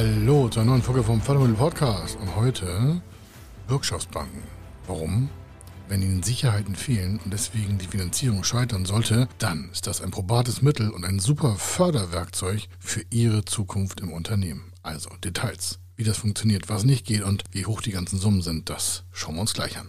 [0.00, 3.02] Hallo zur neuen Folge vom Fördermittel Podcast und heute
[3.68, 4.44] Bürgschaftsbanken.
[4.86, 5.28] Warum?
[5.88, 10.62] Wenn Ihnen Sicherheiten fehlen und deswegen die Finanzierung scheitern sollte, dann ist das ein probates
[10.62, 14.72] Mittel und ein super Förderwerkzeug für Ihre Zukunft im Unternehmen.
[14.82, 18.70] Also Details, wie das funktioniert, was nicht geht und wie hoch die ganzen Summen sind,
[18.70, 19.88] das schauen wir uns gleich an.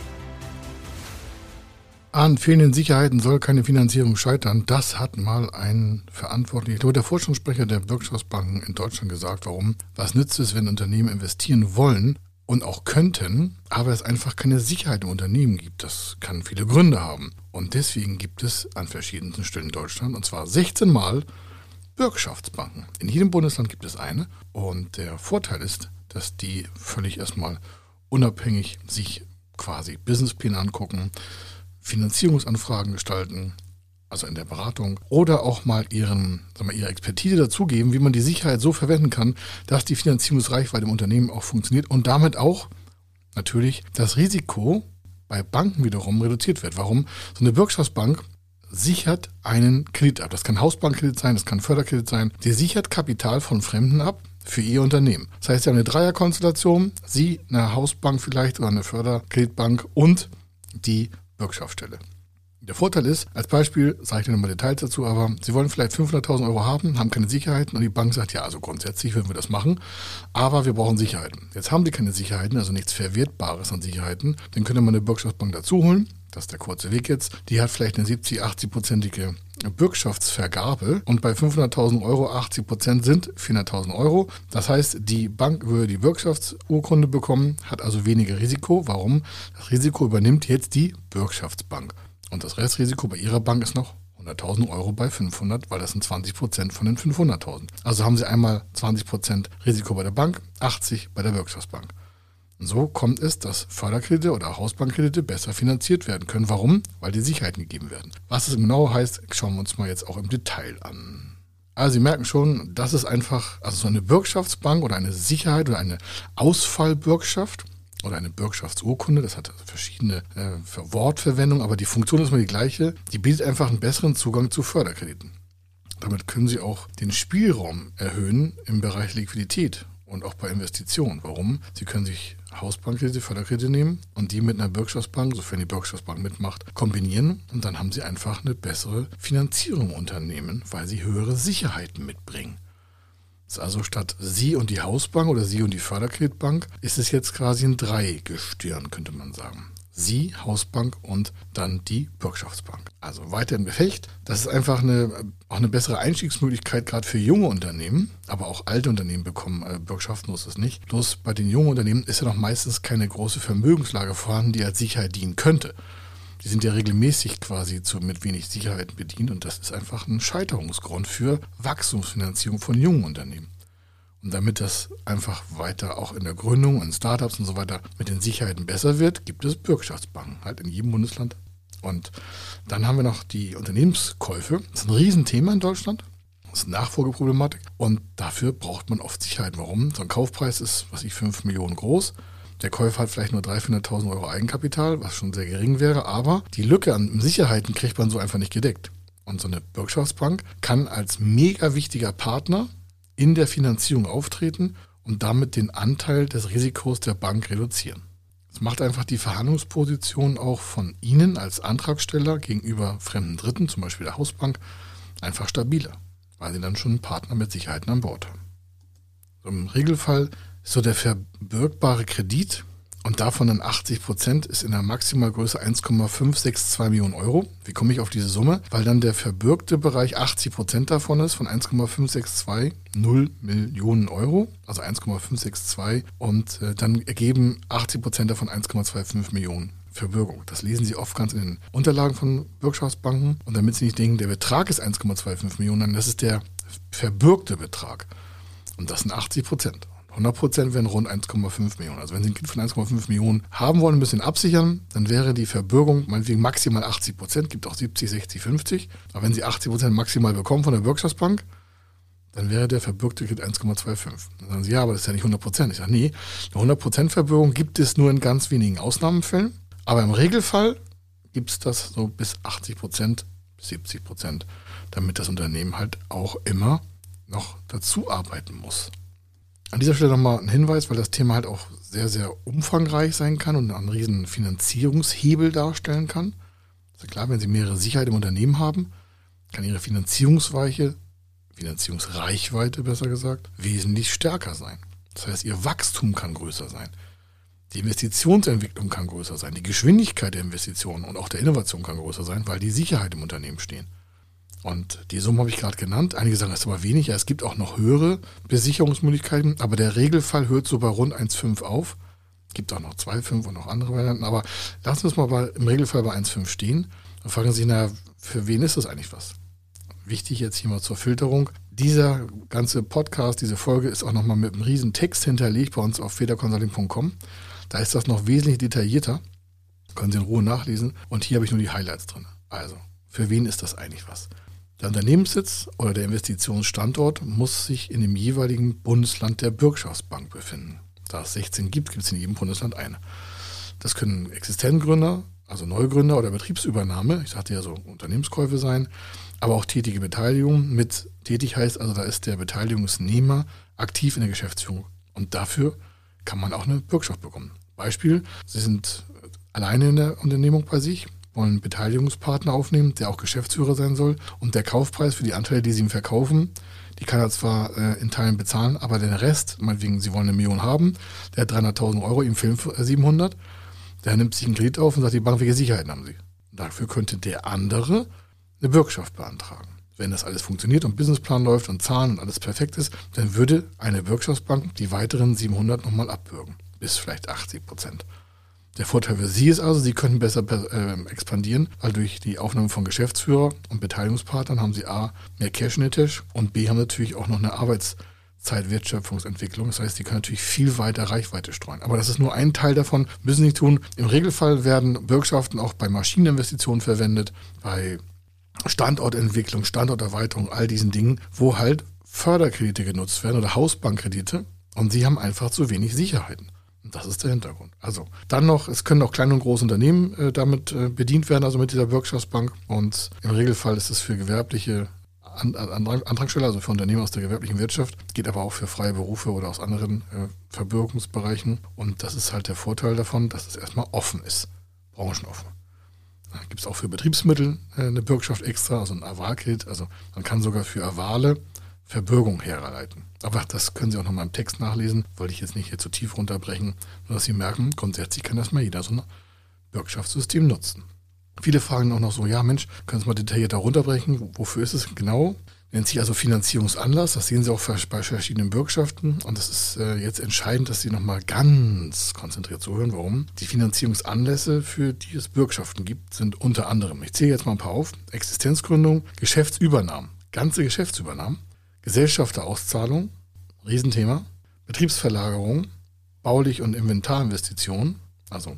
[2.13, 4.65] An fehlenden Sicherheiten soll keine Finanzierung scheitern.
[4.65, 9.45] Das hat mal ein Verantwortlicher, der Forschungssprecher der Wirtschaftsbanken in Deutschland gesagt.
[9.45, 9.77] Warum?
[9.95, 15.05] Was nützt es, wenn Unternehmen investieren wollen und auch könnten, aber es einfach keine Sicherheit
[15.05, 15.83] im Unternehmen gibt?
[15.83, 17.31] Das kann viele Gründe haben.
[17.51, 21.23] Und deswegen gibt es an verschiedensten Stellen in Deutschland, und zwar 16 Mal,
[21.95, 22.87] Bürgschaftsbanken.
[22.99, 24.27] In jedem Bundesland gibt es eine.
[24.51, 27.57] Und der Vorteil ist, dass die völlig erstmal
[28.09, 29.23] unabhängig sich
[29.55, 31.11] quasi Businesspläne angucken,
[31.81, 33.53] Finanzierungsanfragen gestalten,
[34.09, 38.13] also in der Beratung, oder auch mal ihren, sagen wir, ihre Expertise dazugeben, wie man
[38.13, 39.35] die Sicherheit so verwenden kann,
[39.67, 42.69] dass die Finanzierungsreichweite im Unternehmen auch funktioniert und damit auch
[43.35, 44.83] natürlich das Risiko
[45.27, 46.77] bei Banken wiederum reduziert wird.
[46.77, 47.07] Warum?
[47.37, 48.21] So eine Bürgschaftsbank
[48.69, 50.29] sichert einen Kredit ab.
[50.29, 52.31] Das kann Hausbankkredit sein, das kann Förderkredit sein.
[52.43, 55.27] Die sichert Kapital von Fremden ab für ihr Unternehmen.
[55.39, 60.29] Das heißt, Sie haben eine Dreierkonstellation, Sie, eine Hausbank vielleicht oder eine Förderkreditbank und
[60.73, 61.09] die
[61.41, 61.97] Bürgschaftsstelle.
[62.71, 65.91] Der Vorteil ist, als Beispiel, sage ich dir nochmal Details dazu, aber Sie wollen vielleicht
[65.91, 69.33] 500.000 Euro haben, haben keine Sicherheiten und die Bank sagt, ja, also grundsätzlich würden wir
[69.33, 69.81] das machen,
[70.31, 71.49] aber wir brauchen Sicherheiten.
[71.53, 75.51] Jetzt haben Sie keine Sicherheiten, also nichts Verwertbares an Sicherheiten, dann könnte man eine Bürgschaftsbank
[75.51, 79.35] dazu holen, das ist der kurze Weg jetzt, die hat vielleicht eine 70, 80-prozentige
[79.75, 84.29] Bürgschaftsvergabe und bei 500.000 Euro 80 Prozent sind 400.000 Euro.
[84.49, 88.87] Das heißt, die Bank würde die Bürgschaftsurkunde bekommen, hat also weniger Risiko.
[88.87, 89.23] Warum?
[89.57, 91.93] Das Risiko übernimmt jetzt die Bürgschaftsbank.
[92.31, 96.03] Und das Restrisiko bei Ihrer Bank ist noch 100.000 Euro bei 500, weil das sind
[96.03, 97.67] 20 Prozent von den 500.000.
[97.83, 101.93] Also haben Sie einmal 20 Prozent Risiko bei der Bank, 80 bei der Wirtschaftsbank.
[102.59, 106.47] Und so kommt es, dass Förderkredite oder Hausbankkredite besser finanziert werden können.
[106.47, 106.83] Warum?
[106.99, 108.11] Weil die Sicherheiten gegeben werden.
[108.29, 111.37] Was es genau heißt, schauen wir uns mal jetzt auch im Detail an.
[111.73, 115.79] Also Sie merken schon, das ist einfach, also so eine Bürgschaftsbank oder eine Sicherheit oder
[115.79, 115.97] eine
[116.35, 117.65] Ausfallbürgschaft
[118.03, 122.95] oder eine Bürgschaftsurkunde, das hat verschiedene äh, Wortverwendungen, aber die Funktion ist immer die gleiche.
[123.11, 125.31] Die bietet einfach einen besseren Zugang zu Förderkrediten.
[125.99, 131.19] Damit können Sie auch den Spielraum erhöhen im Bereich Liquidität und auch bei Investitionen.
[131.23, 131.59] Warum?
[131.73, 136.73] Sie können sich Hausbankkredite, Förderkredite nehmen und die mit einer Bürgschaftsbank, sofern die Bürgschaftsbank mitmacht,
[136.73, 142.57] kombinieren und dann haben Sie einfach eine bessere Finanzierung Unternehmen, weil Sie höhere Sicherheiten mitbringen.
[143.59, 147.65] Also statt Sie und die Hausbank oder Sie und die Förderkreditbank ist es jetzt quasi
[147.65, 149.71] ein Dreigestirn, könnte man sagen.
[149.93, 152.91] Sie, Hausbank und dann die Bürgschaftsbank.
[153.01, 154.07] Also weiter im Gefecht.
[154.23, 155.11] Das ist einfach eine,
[155.49, 158.09] auch eine bessere Einstiegsmöglichkeit, gerade für junge Unternehmen.
[158.27, 160.85] Aber auch alte Unternehmen bekommen äh, Bürgschaften, muss es nicht.
[160.87, 164.79] Bloß bei den jungen Unternehmen ist ja noch meistens keine große Vermögenslage vorhanden, die als
[164.79, 165.75] Sicherheit dienen könnte.
[166.43, 170.19] Die sind ja regelmäßig quasi zu, mit wenig Sicherheiten bedient und das ist einfach ein
[170.19, 173.49] Scheiterungsgrund für Wachstumsfinanzierung von jungen Unternehmen.
[174.23, 178.09] Und damit das einfach weiter auch in der Gründung und Startups und so weiter mit
[178.09, 181.35] den Sicherheiten besser wird, gibt es Bürgschaftsbanken halt in jedem Bundesland.
[181.81, 182.11] Und
[182.67, 184.61] dann haben wir noch die Unternehmenskäufe.
[184.71, 186.03] Das ist ein Riesenthema in Deutschland.
[186.49, 187.61] Das ist eine Nachfolgeproblematik.
[187.77, 189.57] Und dafür braucht man oft Sicherheit.
[189.57, 189.91] Warum?
[189.91, 192.13] So ein Kaufpreis ist, was ich, 5 Millionen groß.
[192.61, 196.05] Der Käufer hat vielleicht nur 300.000, 400.000 Euro Eigenkapital, was schon sehr gering wäre.
[196.05, 198.91] Aber die Lücke an Sicherheiten kriegt man so einfach nicht gedeckt.
[199.25, 202.67] Und so eine Bürgschaftsbank kann als mega wichtiger Partner
[203.15, 208.03] in der Finanzierung auftreten und damit den Anteil des Risikos der Bank reduzieren.
[208.51, 214.05] Das macht einfach die Verhandlungsposition auch von Ihnen als Antragsteller gegenüber fremden Dritten, zum Beispiel
[214.05, 214.59] der Hausbank,
[215.21, 215.93] einfach stabiler,
[216.37, 218.41] weil Sie dann schon einen Partner mit Sicherheiten an Bord haben.
[219.45, 220.29] Im Regelfall
[220.63, 222.63] so der verbürgbare Kredit
[223.03, 227.47] Und davon dann 80 Prozent ist in der Maximalgröße 1,562 Millionen Euro.
[227.65, 228.61] Wie komme ich auf diese Summe?
[228.69, 234.81] Weil dann der verbürgte Bereich 80 Prozent davon ist, von 1,562 0 Millionen Euro, also
[234.81, 239.71] 1,562 und äh, dann ergeben 80 Prozent davon 1,25 Millionen.
[239.93, 240.43] Verbürgung.
[240.45, 243.39] Das lesen Sie oft ganz in den Unterlagen von Bürgschaftsbanken.
[243.43, 246.41] Und damit Sie nicht denken, der Betrag ist 1,25 Millionen, das ist der
[246.91, 248.07] verbürgte Betrag.
[248.77, 249.87] Und das sind 80 Prozent.
[250.11, 251.99] 100 Prozent wären rund 1,5 Millionen.
[251.99, 255.33] Also wenn Sie ein Kind von 1,5 Millionen haben wollen, ein bisschen absichern, dann wäre
[255.33, 258.89] die Verbürgung meinetwegen maximal 80 Prozent, gibt auch 70, 60, 50.
[259.13, 261.43] Aber wenn Sie 80 Prozent maximal bekommen von der Bürgschaftsbank,
[262.33, 264.11] dann wäre der verbürgte Kredit 1,25.
[264.39, 265.71] Dann sagen Sie, ja, aber das ist ja nicht 100 Prozent.
[265.71, 266.11] Ich sage, nee,
[266.51, 269.53] eine 100 Prozent Verbürgung gibt es nur in ganz wenigen Ausnahmefällen.
[269.85, 270.77] Aber im Regelfall
[271.33, 273.25] gibt es das so bis 80 Prozent,
[273.59, 274.45] 70 Prozent,
[274.91, 276.81] damit das Unternehmen halt auch immer
[277.27, 278.91] noch dazu arbeiten muss.
[279.71, 283.37] An dieser Stelle nochmal ein Hinweis, weil das Thema halt auch sehr, sehr umfangreich sein
[283.37, 286.35] kann und einen riesen Finanzierungshebel darstellen kann.
[286.93, 288.91] Ist ja klar, wenn Sie mehrere Sicherheit im Unternehmen haben,
[289.53, 290.95] kann Ihre Finanzierungsweiche,
[291.55, 294.77] Finanzierungsreichweite besser gesagt, wesentlich stärker sein.
[295.13, 296.89] Das heißt, Ihr Wachstum kann größer sein.
[297.73, 299.53] Die Investitionsentwicklung kann größer sein.
[299.53, 303.21] Die Geschwindigkeit der Investitionen und auch der Innovation kann größer sein, weil die Sicherheit im
[303.21, 303.87] Unternehmen stehen.
[304.63, 306.15] Und die Summe habe ich gerade genannt.
[306.15, 307.07] Einige sagen, das ist aber wenig.
[307.07, 311.63] Ja, es gibt auch noch höhere Besicherungsmöglichkeiten, aber der Regelfall hört so bei rund 1,5
[311.63, 311.97] auf.
[312.53, 314.23] Gibt auch noch 2,5 und noch andere Varianten.
[314.23, 314.43] Aber
[314.83, 316.91] lassen wir es mal bei, im Regelfall bei 1,5 stehen.
[317.23, 319.33] Dann fragen Sie sich, naja, für wen ist das eigentlich was?
[320.05, 321.49] Wichtig jetzt hier mal zur Filterung.
[321.71, 325.99] Dieser ganze Podcast, diese Folge ist auch nochmal mit einem riesen Text hinterlegt bei uns
[325.99, 327.13] auf federconsulting.com.
[327.69, 329.21] Da ist das noch wesentlich detaillierter.
[329.95, 330.93] Können Sie in Ruhe nachlesen.
[331.09, 332.27] Und hier habe ich nur die Highlights drin.
[332.49, 332.75] Also,
[333.07, 334.29] für wen ist das eigentlich was?
[334.81, 340.79] Der Unternehmenssitz oder der Investitionsstandort muss sich in dem jeweiligen Bundesland der Bürgschaftsbank befinden.
[341.07, 342.97] Da es 16 gibt, gibt es in jedem Bundesland eine.
[343.77, 348.87] Das können Existenzgründer, also Neugründer oder Betriebsübernahme, ich sagte ja so Unternehmenskäufe sein,
[349.39, 350.69] aber auch tätige Beteiligung.
[350.69, 353.45] Mit tätig heißt also, da ist der Beteiligungsnehmer
[353.77, 354.85] aktiv in der Geschäftsführung.
[355.13, 355.77] Und dafür
[356.25, 357.51] kann man auch eine Bürgschaft bekommen.
[357.75, 359.03] Beispiel, Sie sind
[359.53, 364.15] alleine in der Unternehmung bei sich, wollen einen Beteiligungspartner aufnehmen, der auch Geschäftsführer sein soll.
[364.39, 366.51] Und der Kaufpreis für die Anteile, die sie ihm verkaufen,
[366.99, 370.37] die kann er zwar äh, in Teilen bezahlen, aber den Rest, meinetwegen, sie wollen eine
[370.37, 370.93] Million haben,
[371.35, 373.35] der hat 300.000 Euro, ihm fehlen 700,
[374.05, 376.15] der nimmt sich einen Kredit auf und sagt, die Bank, welche Sicherheiten haben sie?
[376.51, 378.07] Dafür könnte der andere
[378.59, 379.69] eine Bürgschaft beantragen.
[379.97, 383.69] Wenn das alles funktioniert und Businessplan läuft und Zahlen und alles perfekt ist, dann würde
[383.77, 386.55] eine Bürgschaftsbank die weiteren 700 nochmal abbürgen.
[386.79, 388.05] Bis vielleicht 80 Prozent.
[388.77, 392.69] Der Vorteil für Sie ist also, Sie können besser äh, expandieren, weil durch die Aufnahme
[392.69, 396.77] von Geschäftsführer und Beteiligungspartnern haben Sie A, mehr Cash in den Tisch und B, haben
[396.77, 399.67] natürlich auch noch eine Arbeitszeitwertschöpfungsentwicklung.
[399.67, 401.81] Das heißt, Sie können natürlich viel weiter Reichweite streuen.
[401.81, 403.81] Aber das ist nur ein Teil davon, müssen Sie tun.
[403.97, 407.97] Im Regelfall werden Bürgschaften auch bei Maschineninvestitionen verwendet, bei
[408.65, 414.45] Standortentwicklung, Standorterweiterung, all diesen Dingen, wo halt Förderkredite genutzt werden oder Hausbankkredite
[414.75, 416.51] und Sie haben einfach zu wenig Sicherheiten.
[416.91, 417.71] Das ist der Hintergrund.
[417.79, 421.43] Also dann noch, es können auch kleine und große Unternehmen äh, damit äh, bedient werden,
[421.45, 422.51] also mit dieser Bürgschaftsbank.
[422.67, 424.87] Und im Regelfall ist es für gewerbliche
[425.21, 428.93] An An Antragsteller, also für Unternehmen aus der gewerblichen Wirtschaft, geht aber auch für freie
[428.93, 431.59] Berufe oder aus anderen äh, Verbürgungsbereichen.
[431.75, 434.49] Und das ist halt der Vorteil davon, dass es erstmal offen ist,
[434.93, 435.47] branchenoffen.
[436.49, 439.67] Gibt es auch für Betriebsmittel äh, eine Bürgschaft extra, also ein Avalkredit.
[439.67, 441.37] Also man kann sogar für Avale
[441.91, 443.03] Verbürgung herleiten.
[443.21, 445.89] Aber das können Sie auch nochmal im Text nachlesen, wollte ich jetzt nicht hier zu
[445.89, 446.75] tief runterbrechen,
[447.07, 449.01] nur dass Sie merken, grundsätzlich kann das mal jeder so ein
[449.73, 450.85] Bürgschaftssystem nutzen.
[451.41, 454.95] Viele fragen auch noch so, ja Mensch, können Sie mal detaillierter runterbrechen, wofür ist es
[454.95, 455.35] genau?
[455.73, 459.95] Nennt sich also Finanzierungsanlass, das sehen Sie auch bei verschiedenen Bürgschaften und das ist äh,
[459.95, 463.25] jetzt entscheidend, dass Sie nochmal ganz konzentriert zuhören, warum.
[463.39, 467.57] Die Finanzierungsanlässe, für die es Bürgschaften gibt, sind unter anderem, ich zähle jetzt mal ein
[467.57, 471.39] paar auf, Existenzgründung, Geschäftsübernahmen, ganze Geschäftsübernahmen,
[471.81, 473.09] Gesellschafterauszahlung,
[473.65, 474.25] Riesenthema,
[474.65, 475.67] Betriebsverlagerung,
[476.21, 478.57] baulich und Inventarinvestitionen, also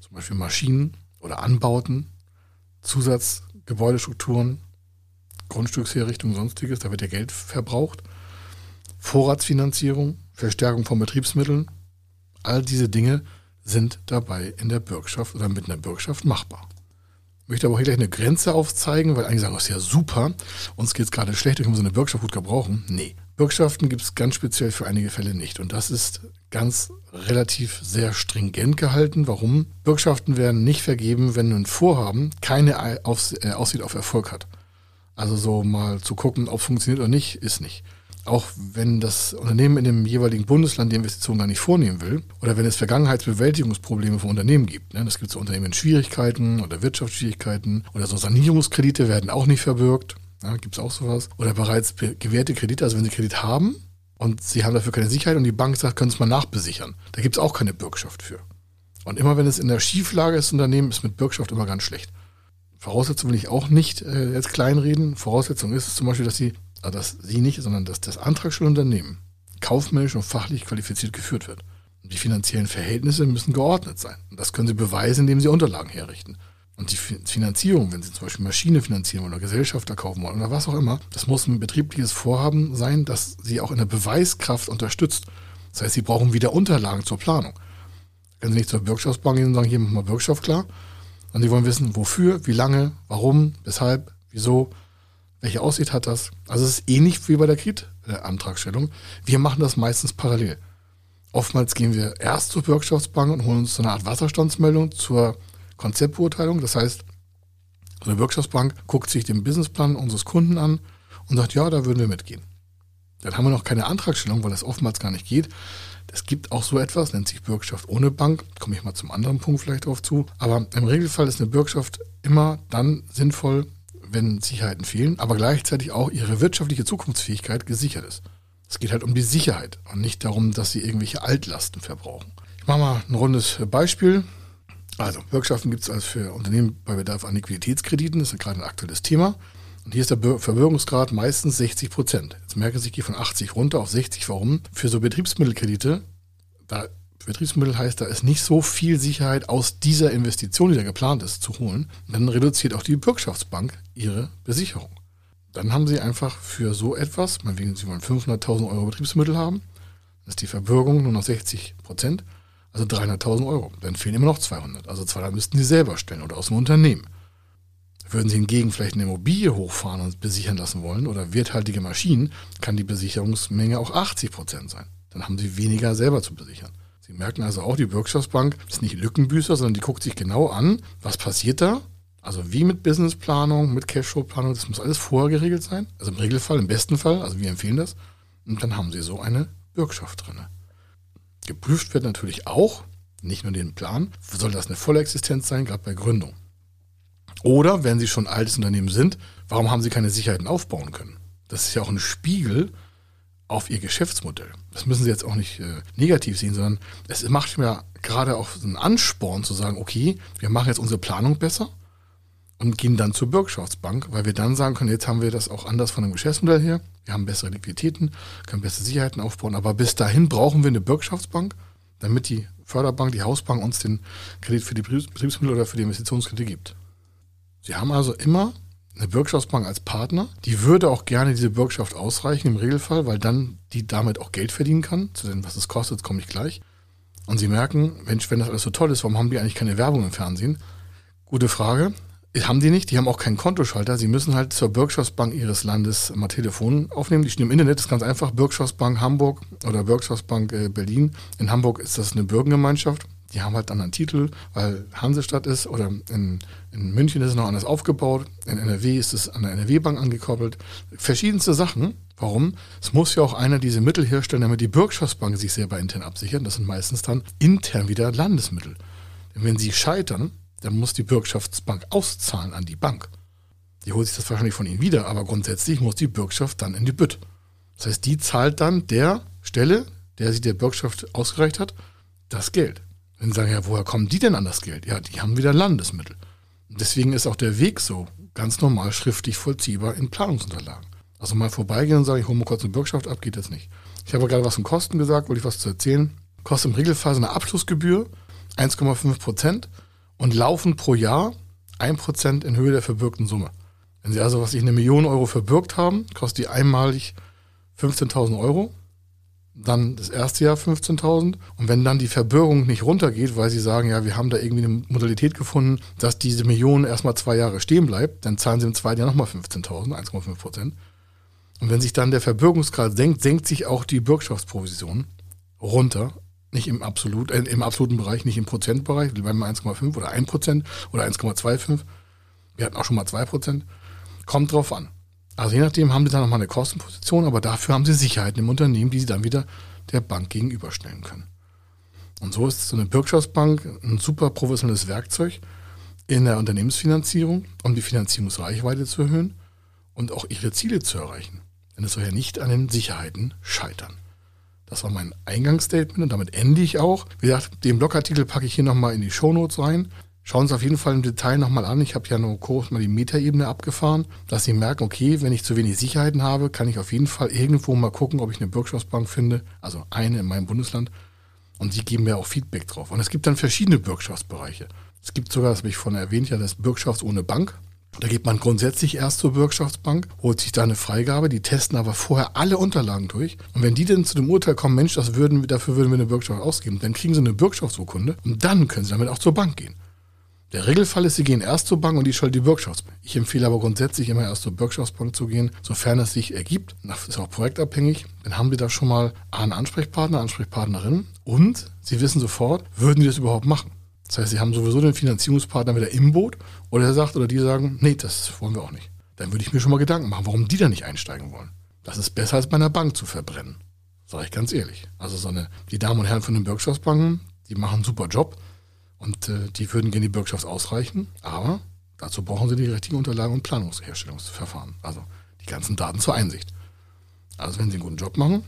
[0.00, 2.06] zum Beispiel Maschinen oder Anbauten,
[2.82, 4.60] Zusatzgebäudestrukturen,
[5.48, 8.02] Grundstücksherrichtung, sonstiges, da wird ja Geld verbraucht,
[8.98, 11.70] Vorratsfinanzierung, Verstärkung von Betriebsmitteln,
[12.42, 13.24] all diese Dinge
[13.64, 16.68] sind dabei in der Bürgschaft oder mit einer Bürgschaft machbar
[17.48, 20.32] möchte aber auch hier gleich eine Grenze aufzeigen, weil einige sagen, das ist ja super,
[20.76, 22.84] uns geht es gerade schlecht, können so eine Bürgschaft gut gebrauchen.
[22.88, 25.60] Nee, Bürgschaften gibt es ganz speziell für einige Fälle nicht.
[25.60, 29.26] Und das ist ganz relativ sehr stringent gehalten.
[29.26, 29.66] Warum?
[29.84, 34.46] Bürgschaften werden nicht vergeben, wenn ein Vorhaben keine äh, Aussicht auf Erfolg hat.
[35.14, 37.84] Also so mal zu gucken, ob funktioniert oder nicht, ist nicht.
[38.28, 42.56] Auch wenn das Unternehmen in dem jeweiligen Bundesland die Investition gar nicht vornehmen will oder
[42.56, 44.94] wenn es Vergangenheitsbewältigungsprobleme von Unternehmen gibt.
[44.94, 45.04] Ne?
[45.04, 50.14] Gibt so Unternehmen in Schwierigkeiten oder Wirtschaftsschwierigkeiten oder so Sanierungskredite werden auch nicht verbürgt.
[50.42, 51.28] Ja, gibt es auch sowas.
[51.36, 53.76] Oder bereits gewährte Kredite, also wenn Sie Kredit haben
[54.18, 56.94] und Sie haben dafür keine Sicherheit und die Bank sagt, können Sie es mal nachbesichern.
[57.12, 58.38] Da gibt es auch keine Bürgschaft für.
[59.04, 62.12] Und immer wenn es in der Schieflage ist, Unternehmen ist mit Bürgschaft immer ganz schlecht.
[62.78, 65.16] Voraussetzung will ich auch nicht äh, jetzt kleinreden.
[65.16, 68.84] Voraussetzung ist es zum Beispiel, dass Sie, also dass Sie nicht, sondern dass das antragstellende
[69.60, 71.64] kaufmännisch und fachlich qualifiziert geführt wird.
[72.02, 74.16] Und die finanziellen Verhältnisse müssen geordnet sein.
[74.30, 76.38] Und das können Sie beweisen, indem Sie Unterlagen herrichten.
[76.76, 80.68] Und die Finanzierung, wenn Sie zum Beispiel Maschine finanzieren oder Gesellschafter kaufen wollen oder was
[80.68, 85.26] auch immer, das muss ein betriebliches Vorhaben sein, das Sie auch in der Beweiskraft unterstützt.
[85.72, 87.54] Das heißt, Sie brauchen wieder Unterlagen zur Planung.
[88.38, 90.66] Können Sie nicht zur Bürgschaftsbank gehen und sagen, hier machen wir Bürgschaft klar.
[91.32, 94.70] Und Sie wollen wissen, wofür, wie lange, warum, weshalb, wieso,
[95.40, 96.30] welche Aussicht hat das.
[96.48, 98.90] Also es ist ähnlich wie bei der Kreditantragstellung.
[99.24, 100.58] Wir machen das meistens parallel.
[101.32, 105.36] Oftmals gehen wir erst zur Bürgschaftsbank und holen uns so eine Art Wasserstandsmeldung zur
[105.76, 106.60] Konzeptbeurteilung.
[106.60, 107.04] Das heißt,
[108.00, 110.80] eine Bürgschaftsbank guckt sich den Businessplan unseres Kunden an
[111.26, 112.42] und sagt, ja, da würden wir mitgehen.
[113.20, 115.48] Dann haben wir noch keine Antragstellung, weil das oftmals gar nicht geht.
[116.10, 118.44] Es gibt auch so etwas, nennt sich Bürgschaft ohne Bank.
[118.58, 120.26] Komme ich mal zum anderen Punkt vielleicht drauf zu.
[120.38, 123.66] Aber im Regelfall ist eine Bürgschaft immer dann sinnvoll,
[124.10, 128.22] wenn Sicherheiten fehlen, aber gleichzeitig auch ihre wirtschaftliche Zukunftsfähigkeit gesichert ist.
[128.68, 132.32] Es geht halt um die Sicherheit und nicht darum, dass sie irgendwelche Altlasten verbrauchen.
[132.58, 134.24] Ich mache mal ein rundes Beispiel.
[134.98, 138.64] Also, Bürgschaften gibt es also für Unternehmen bei Bedarf an Liquiditätskrediten, das ist gerade ein
[138.64, 139.36] aktuelles Thema.
[139.84, 142.36] Und hier ist der Verbürgungsgrad meistens 60 Prozent.
[142.42, 144.28] Jetzt merken Sie, ich gehe von 80 runter auf 60.
[144.28, 144.60] Warum?
[144.70, 146.02] Für so Betriebsmittelkredite,
[146.66, 146.88] da
[147.28, 151.42] Betriebsmittel heißt, da ist nicht so viel Sicherheit aus dieser Investition, die da geplant ist,
[151.42, 151.90] zu holen.
[152.08, 154.88] Dann reduziert auch die Bürgschaftsbank ihre Besicherung.
[155.52, 159.60] Dann haben Sie einfach für so etwas, meinetwegen Sie wollen 500.000 Euro Betriebsmittel haben,
[160.24, 162.24] ist die Verbürgung nur noch 60 Prozent,
[162.72, 163.72] also 300.000 Euro.
[163.82, 164.88] Dann fehlen immer noch 200.
[164.88, 167.06] Also 200 müssten Sie selber stellen oder aus dem Unternehmen.
[168.08, 172.32] Würden Sie hingegen vielleicht eine Immobilie hochfahren und besichern lassen wollen oder werthaltige Maschinen,
[172.62, 174.86] kann die Besicherungsmenge auch 80 Prozent sein.
[175.10, 176.72] Dann haben Sie weniger selber zu besichern.
[177.08, 180.82] Sie merken also auch, die Bürgschaftsbank ist nicht Lückenbüßer, sondern die guckt sich genau an,
[181.00, 181.80] was passiert da.
[182.20, 185.86] Also wie mit Businessplanung, mit Cashflow-Planung, das muss alles vorher geregelt sein.
[185.98, 187.96] Also im Regelfall, im besten Fall, also wir empfehlen das.
[188.46, 190.38] Und dann haben Sie so eine Bürgschaft drin.
[191.46, 192.84] Geprüft wird natürlich auch,
[193.22, 196.34] nicht nur den Plan, soll das eine volle Existenz sein, gerade bei Gründung.
[197.42, 199.16] Oder wenn Sie schon ein altes Unternehmen sind,
[199.48, 201.16] warum haben Sie keine Sicherheiten aufbauen können?
[201.48, 202.70] Das ist ja auch ein Spiegel
[203.48, 204.50] auf Ihr Geschäftsmodell.
[204.72, 206.78] Das müssen Sie jetzt auch nicht äh, negativ sehen, sondern
[207.08, 211.38] es macht mir gerade auch einen Ansporn zu sagen, okay, wir machen jetzt unsere Planung
[211.38, 211.70] besser
[212.58, 215.66] und gehen dann zur Bürgschaftsbank, weil wir dann sagen können, jetzt haben wir das auch
[215.66, 218.10] anders von dem Geschäftsmodell her, wir haben bessere Liquiditäten,
[218.46, 221.54] können bessere Sicherheiten aufbauen, aber bis dahin brauchen wir eine Bürgschaftsbank,
[222.00, 224.00] damit die Förderbank, die Hausbank uns den
[224.40, 226.76] Kredit für die Betriebsmittel oder für die Investitionskredite gibt.
[227.62, 228.52] Sie haben also immer
[228.98, 230.28] eine Bürgschaftsbank als Partner.
[230.44, 234.52] Die würde auch gerne diese Bürgschaft ausreichen im Regelfall, weil dann die damit auch Geld
[234.52, 235.10] verdienen kann.
[235.14, 236.60] Zu dem, was es kostet, komme ich gleich.
[237.26, 239.78] Und sie merken, Mensch, wenn das alles so toll ist, warum haben die eigentlich keine
[239.78, 240.58] Werbung im Fernsehen?
[241.26, 241.92] Gute Frage.
[242.40, 243.98] Haben die nicht, die haben auch keinen Kontoschalter.
[243.98, 247.24] Sie müssen halt zur Bürgschaftsbank ihres Landes mal Telefon aufnehmen.
[247.24, 248.30] Die stehen im Internet, das ist ganz einfach.
[248.30, 251.12] Bürgschaftsbank Hamburg oder Bürgschaftsbank äh, Berlin.
[251.38, 255.66] In Hamburg ist das eine Bürgergemeinschaft die haben halt dann einen Titel, weil Hansestadt ist
[255.66, 256.38] oder in,
[256.72, 260.56] in München ist es noch anders aufgebaut, in NRW ist es an der NRW-Bank angekoppelt.
[260.96, 261.94] Verschiedenste Sachen.
[262.16, 262.54] Warum?
[262.82, 266.42] Es muss ja auch einer diese Mittel herstellen, damit die Bürgschaftsbank sich selber intern absichern.
[266.42, 268.76] Das sind meistens dann intern wieder Landesmittel.
[269.34, 273.08] Denn wenn sie scheitern, dann muss die Bürgschaftsbank auszahlen an die Bank.
[273.84, 276.84] Die holt sich das wahrscheinlich von ihnen wieder, aber grundsätzlich muss die Bürgschaft dann in
[276.84, 277.18] die Bütt.
[277.76, 279.86] Das heißt, die zahlt dann der Stelle,
[280.18, 281.74] der sie der Bürgschaft ausgereicht hat,
[282.28, 282.82] das Geld.
[283.20, 284.86] Dann sagen ja, woher kommen die denn an das Geld?
[284.86, 286.16] Ja, die haben wieder Landesmittel.
[286.68, 290.86] deswegen ist auch der Weg so ganz normal schriftlich vollziehbar in Planungsunterlagen.
[291.18, 293.68] Also mal vorbeigehen und sagen, ich hole mal kurz eine Bürgschaft ab, geht das nicht.
[294.06, 296.12] Ich habe gerade was von Kosten gesagt, wollte ich was zu erzählen.
[296.44, 298.06] Kostet im Regelfall so eine Abschlussgebühr
[298.56, 299.68] 1,5 Prozent
[300.16, 301.32] und laufen pro Jahr
[301.78, 303.50] 1 Prozent in Höhe der verbürgten Summe.
[304.02, 307.14] Wenn Sie also, was ich eine Million Euro verbürgt haben, kostet die einmalig
[307.80, 308.72] 15.000 Euro
[309.64, 311.34] dann das erste Jahr 15.000.
[311.56, 314.64] Und wenn dann die Verbürgung nicht runtergeht, weil sie sagen, ja, wir haben da irgendwie
[314.64, 318.74] eine Modalität gefunden, dass diese Million erstmal zwei Jahre stehen bleibt, dann zahlen sie im
[318.74, 320.74] zweiten Jahr nochmal 15.000, 1,5 Prozent.
[321.60, 325.06] Und wenn sich dann der Verbürgungsgrad senkt, senkt sich auch die Bürgschaftsprovision
[325.60, 326.12] runter.
[326.52, 329.14] Nicht im, absolut, äh, im absoluten Bereich, nicht im Prozentbereich.
[329.14, 331.80] Wir bleiben bei 1,5 oder 1 Prozent oder 1,25.
[332.56, 333.66] Wir hatten auch schon mal 2 Prozent.
[334.24, 334.88] Kommt drauf an.
[335.38, 338.48] Also je nachdem haben sie dann nochmal eine Kostenposition, aber dafür haben sie Sicherheiten im
[338.48, 339.46] Unternehmen, die sie dann wieder
[339.92, 341.28] der Bank gegenüberstellen können.
[342.20, 345.38] Und so ist so eine Bürgschaftsbank ein super professionelles Werkzeug
[346.08, 349.34] in der Unternehmensfinanzierung, um die Finanzierungsreichweite zu erhöhen
[349.94, 351.40] und auch ihre Ziele zu erreichen.
[351.76, 353.94] Denn es soll ja nicht an den Sicherheiten scheitern.
[354.66, 357.06] Das war mein Eingangsstatement und damit ende ich auch.
[357.20, 359.86] Wie gesagt, den Blogartikel packe ich hier nochmal in die Shownotes rein.
[360.30, 361.80] Schauen Sie auf jeden Fall im Detail nochmal an.
[361.80, 365.42] Ich habe ja nur kurz mal die Metaebene abgefahren, dass Sie merken, okay, wenn ich
[365.42, 368.48] zu wenig Sicherheiten habe, kann ich auf jeden Fall irgendwo mal gucken, ob ich eine
[368.50, 370.90] Bürgschaftsbank finde, also eine in meinem Bundesland.
[371.56, 372.90] Und die geben mir auch Feedback drauf.
[372.90, 374.68] Und es gibt dann verschiedene Bürgschaftsbereiche.
[375.02, 377.58] Es gibt sogar, das habe ich vorhin erwähnt, ja das Bürgschafts ohne Bank.
[377.98, 381.94] Da geht man grundsätzlich erst zur Bürgschaftsbank, holt sich da eine Freigabe, die testen aber
[381.94, 383.38] vorher alle Unterlagen durch.
[383.54, 386.04] Und wenn die dann zu dem Urteil kommen, Mensch, das würden, dafür würden wir eine
[386.04, 389.56] Bürgschaft ausgeben, dann kriegen sie eine Bürgschaftsurkunde und dann können sie damit auch zur Bank
[389.56, 389.74] gehen.
[390.52, 392.96] Der Regelfall ist, sie gehen erst zur Bank und die schaltet die Bürgschaftsbank.
[393.02, 396.74] Ich empfehle aber grundsätzlich immer erst zur Bürgschaftsbank zu gehen, sofern es sich ergibt.
[396.82, 398.06] Das ist auch projektabhängig.
[398.24, 403.06] Dann haben Sie da schon mal einen Ansprechpartner, Ansprechpartnerin und Sie wissen sofort, würden die
[403.06, 403.72] das überhaupt machen?
[404.06, 406.38] Das heißt, Sie haben sowieso den Finanzierungspartner wieder im Boot
[406.70, 408.90] oder er sagt oder die sagen, nee, das wollen wir auch nicht.
[409.16, 411.50] Dann würde ich mir schon mal Gedanken machen, warum die da nicht einsteigen wollen.
[411.82, 413.56] Das ist besser als bei einer Bank zu verbrennen.
[414.06, 414.88] Sage ich ganz ehrlich.
[414.96, 418.38] Also so eine, die Damen und Herren von den Bürgschaftsbanken, die machen einen super Job
[418.98, 421.60] und äh, die würden gerne die Bürgschaft ausreichen, aber
[421.96, 424.74] dazu brauchen sie die richtigen Unterlagen und Planungsherstellungsverfahren.
[424.82, 425.04] Also
[425.40, 426.52] die ganzen Daten zur Einsicht.
[427.36, 428.42] Also wenn sie einen guten Job machen,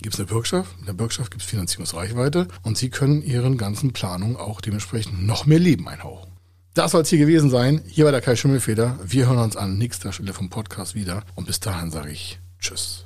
[0.00, 0.78] gibt es eine Bürgschaft.
[0.78, 5.46] In der Bürgschaft gibt es Finanzierungsreichweite und Sie können Ihren ganzen Planungen auch dementsprechend noch
[5.46, 6.32] mehr Leben einhauchen.
[6.74, 7.82] Das soll es hier gewesen sein.
[7.86, 8.98] Hier war der Kai Schimmelfeder.
[9.02, 13.05] Wir hören uns an nächster Stelle vom Podcast wieder und bis dahin sage ich Tschüss.